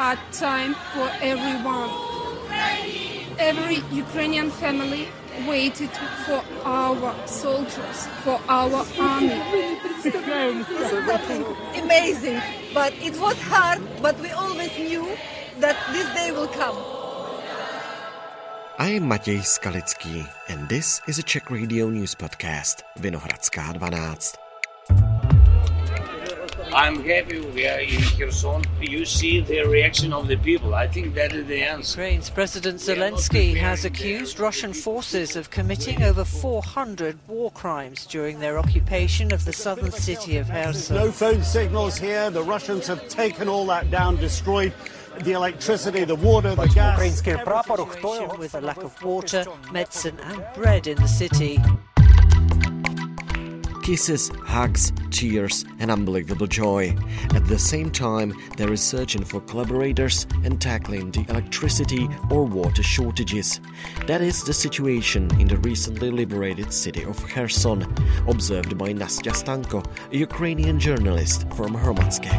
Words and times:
hard 0.00 0.18
time 0.32 0.72
for 0.94 1.08
everyone. 1.20 1.90
Every 3.36 3.78
Ukrainian 4.04 4.48
family 4.62 5.04
waited 5.46 5.92
for 6.24 6.40
our 6.64 7.12
soldiers, 7.28 7.98
for 8.24 8.40
our 8.48 8.80
army. 8.96 9.40
Something 10.00 11.44
amazing, 11.84 12.40
but 12.72 12.92
it 13.08 13.14
was 13.24 13.36
hard, 13.52 13.80
but 14.00 14.16
we 14.24 14.30
always 14.42 14.72
knew 14.78 15.04
that 15.60 15.76
this 15.92 16.08
day 16.18 16.32
will 16.32 16.48
come. 16.60 16.78
I 18.78 18.96
am 18.96 19.04
Matěj 19.12 19.44
Skalický 19.44 20.24
and 20.48 20.68
this 20.72 21.02
is 21.06 21.18
a 21.18 21.22
Czech 21.22 21.50
Radio 21.50 21.90
News 21.90 22.14
podcast 22.14 22.84
Vinohradská 22.96 23.72
12. 23.76 24.39
I'm 26.72 27.02
happy 27.04 27.40
we 27.40 27.66
are 27.66 27.80
in 27.80 28.00
Kherson. 28.18 28.62
You 28.80 29.04
see 29.04 29.40
the 29.40 29.62
reaction 29.62 30.12
of 30.12 30.28
the 30.28 30.36
people. 30.36 30.74
I 30.74 30.86
think 30.86 31.14
that 31.14 31.32
is 31.32 31.46
the 31.46 31.62
answer. 31.62 32.00
Ukraine's 32.00 32.30
President 32.30 32.78
Zelensky 32.78 33.56
has 33.56 33.84
accused 33.84 34.38
Russian 34.38 34.72
forces 34.72 35.34
of 35.36 35.50
committing 35.50 36.02
over 36.02 36.24
400 36.24 37.18
war 37.26 37.50
crimes 37.50 38.06
during 38.06 38.38
their 38.38 38.58
occupation 38.58 39.32
of 39.32 39.44
the 39.44 39.52
southern 39.52 39.90
city 39.90 40.36
of 40.36 40.48
Kherson. 40.48 40.96
No 40.96 41.10
phone 41.10 41.42
signals 41.42 41.96
here. 41.98 42.30
The 42.30 42.42
Russians 42.42 42.86
have 42.86 43.08
taken 43.08 43.48
all 43.48 43.66
that 43.66 43.90
down, 43.90 44.16
destroyed 44.16 44.72
the 45.22 45.32
electricity, 45.32 46.04
the 46.04 46.14
water, 46.14 46.54
the 46.54 46.66
gas. 46.68 46.98
With 48.38 48.54
a 48.54 48.60
lack 48.60 48.78
of 48.78 49.02
water, 49.02 49.44
medicine, 49.72 50.18
and 50.20 50.44
bread 50.54 50.86
in 50.86 50.96
the 50.96 51.08
city. 51.08 51.58
Kisses, 53.90 54.28
hugs, 54.44 54.92
tears, 55.10 55.64
and 55.80 55.90
unbelievable 55.90 56.46
joy. 56.46 56.96
At 57.34 57.44
the 57.46 57.58
same 57.58 57.90
time, 57.90 58.32
there 58.56 58.72
is 58.72 58.80
searching 58.80 59.24
for 59.24 59.40
collaborators 59.40 60.28
and 60.44 60.60
tackling 60.60 61.10
the 61.10 61.26
electricity 61.28 62.08
or 62.30 62.44
water 62.44 62.84
shortages. 62.84 63.60
That 64.06 64.20
is 64.20 64.44
the 64.44 64.52
situation 64.52 65.28
in 65.40 65.48
the 65.48 65.56
recently 65.56 66.12
liberated 66.12 66.72
city 66.72 67.02
of 67.02 67.16
Kherson, 67.30 67.82
observed 68.28 68.78
by 68.78 68.92
Nastya 68.92 69.32
Stanko, 69.32 69.84
a 70.12 70.16
Ukrainian 70.16 70.78
journalist 70.78 71.52
from 71.54 71.74
Hromadske. 71.74 72.30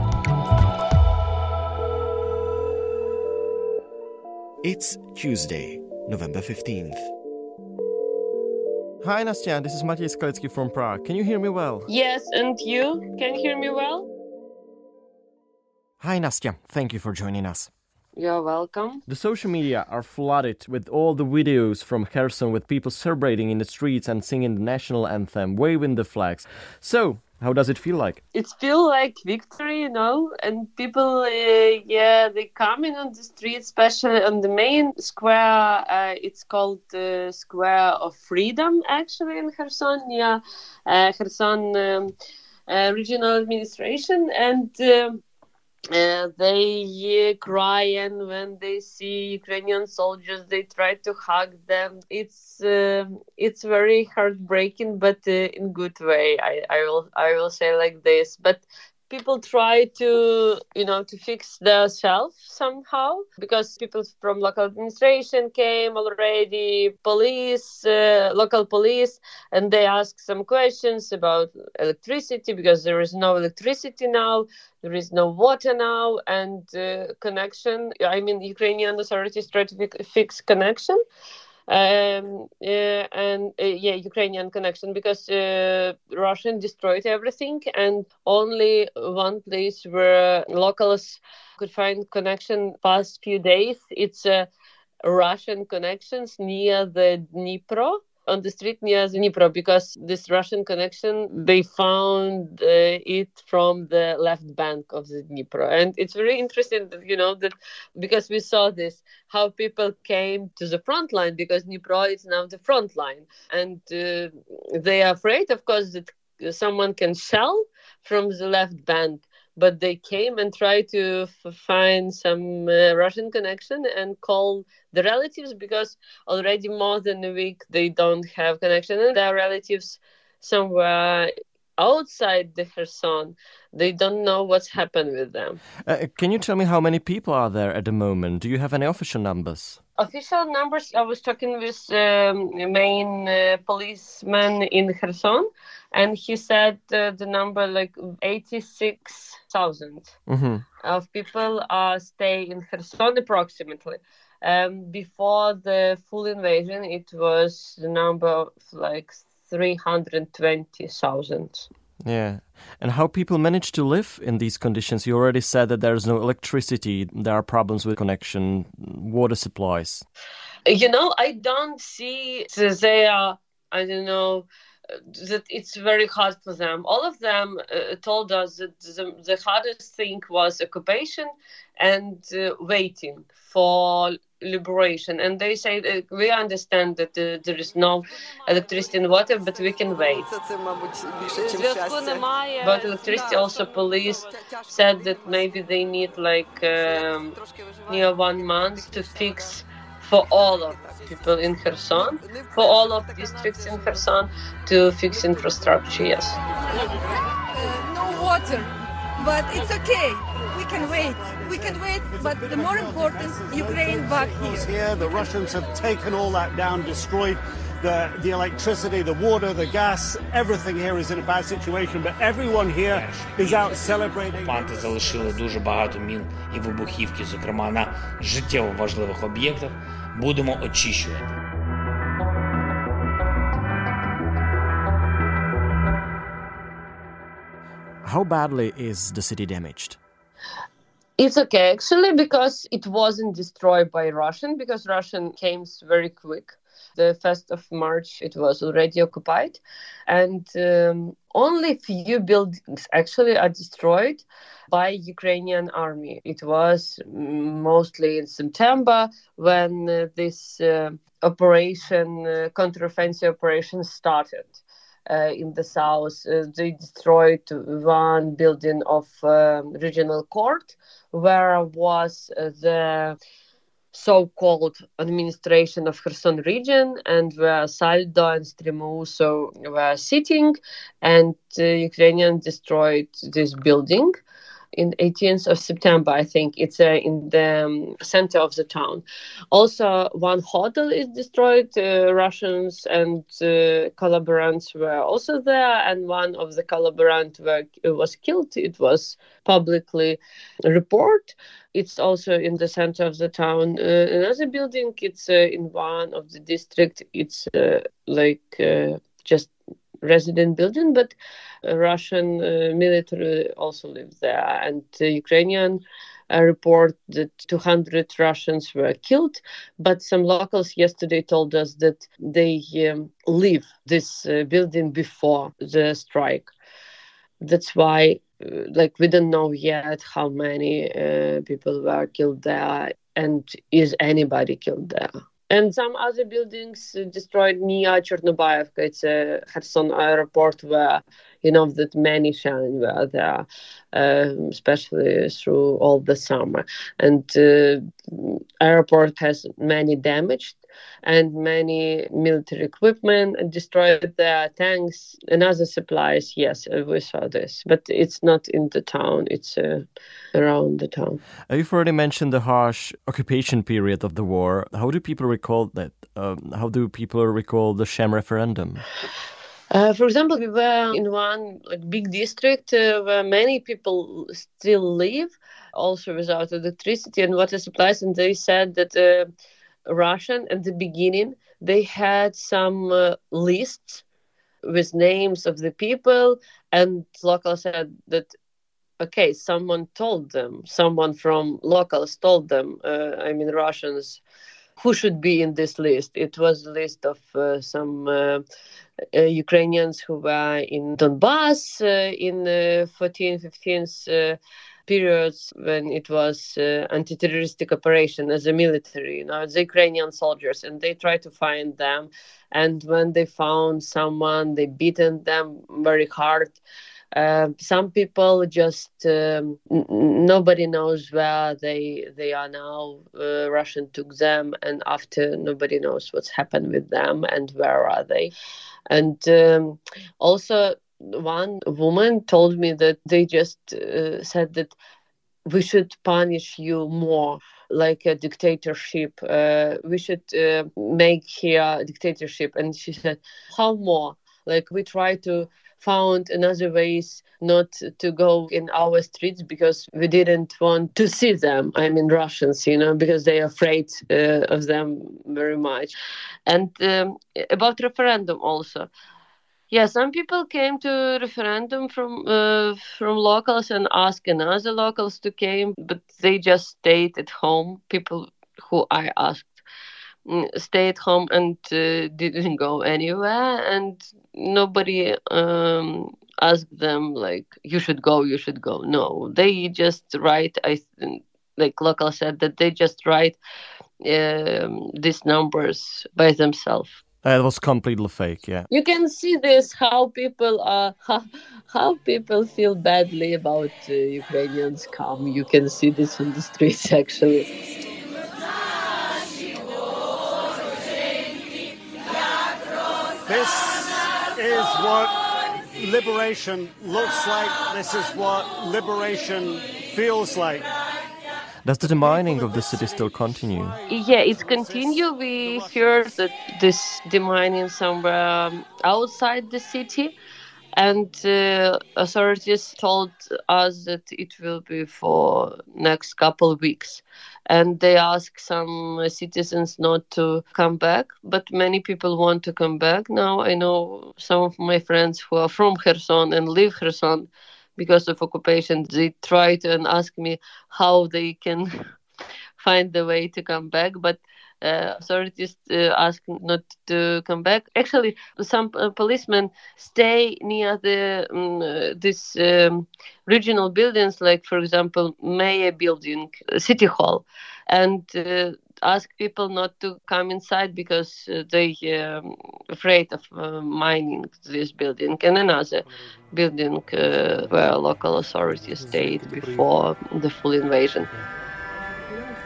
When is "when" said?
48.27-48.57, 259.37-259.89, 405.67-405.83, 412.91-413.07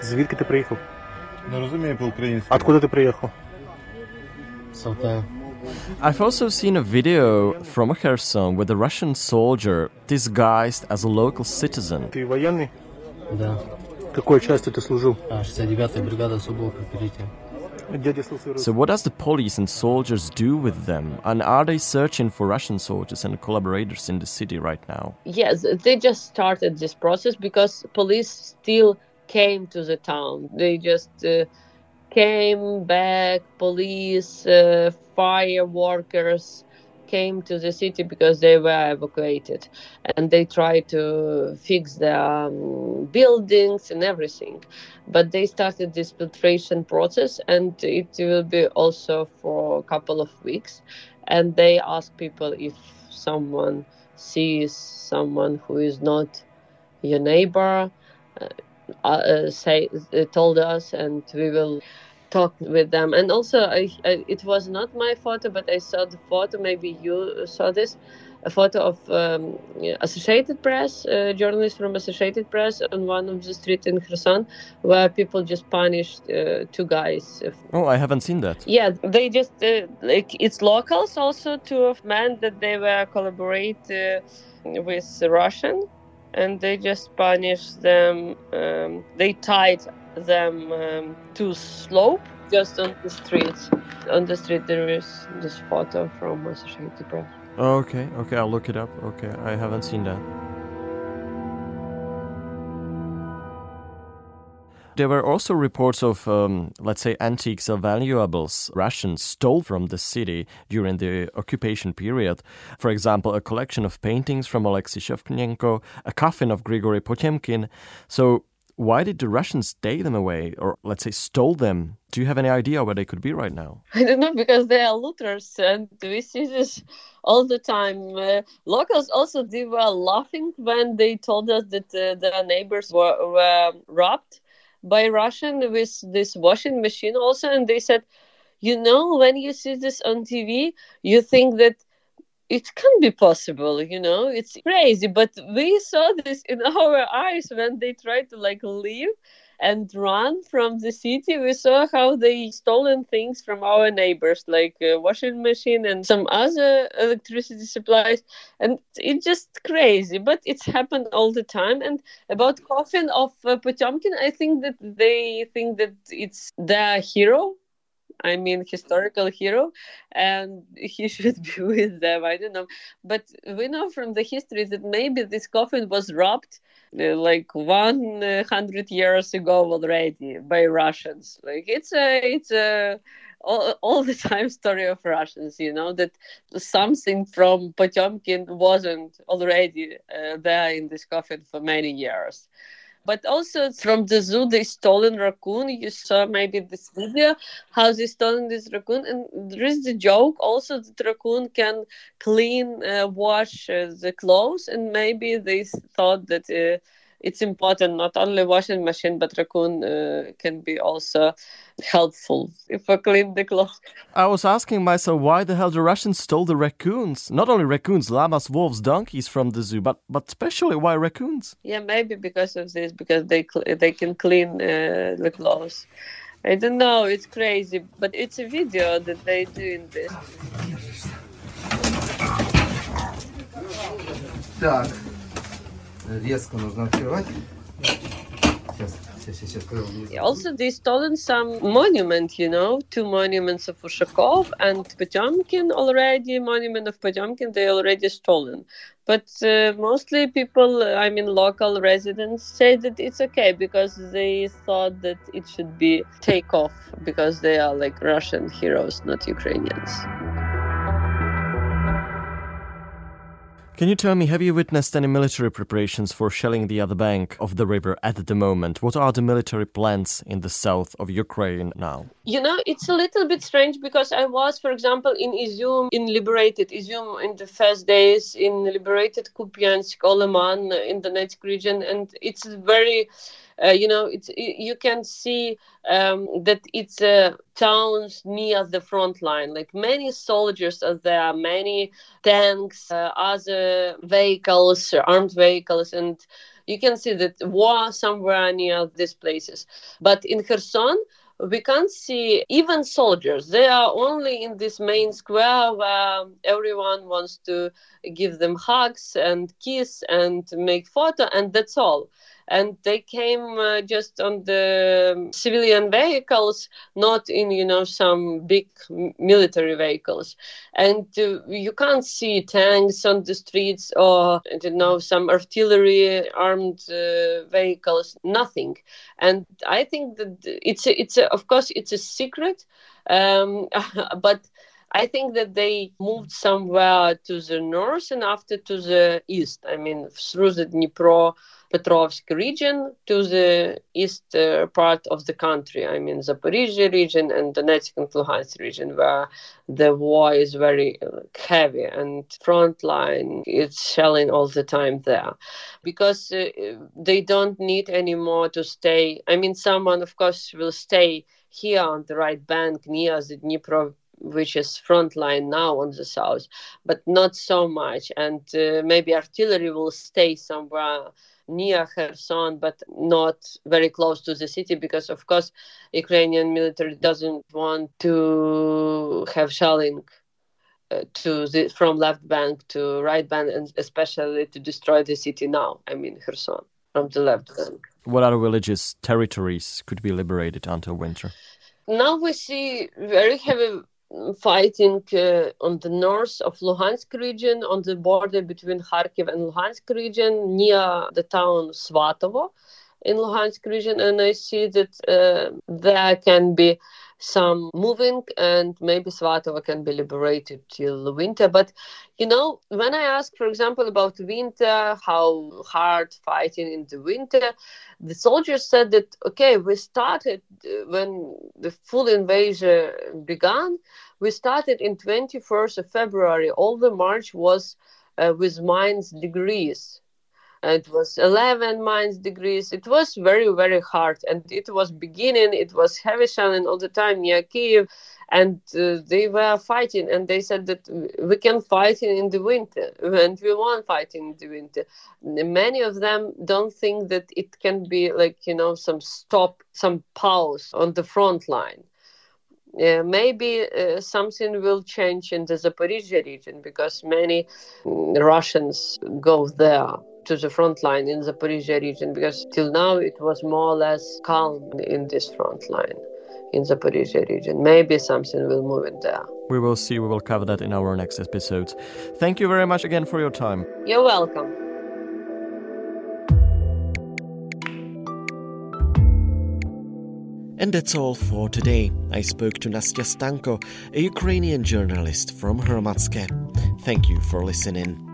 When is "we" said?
61.34-61.50, 126.02-126.22, 145.56-145.80, 151.38-151.54, 173.48-173.68, 301.40-301.62, 392.18-392.34, 419.58-419.76, 424.20-424.32, 441.22-441.36, 443.44-443.54, 469.50-469.60, 470.00-470.08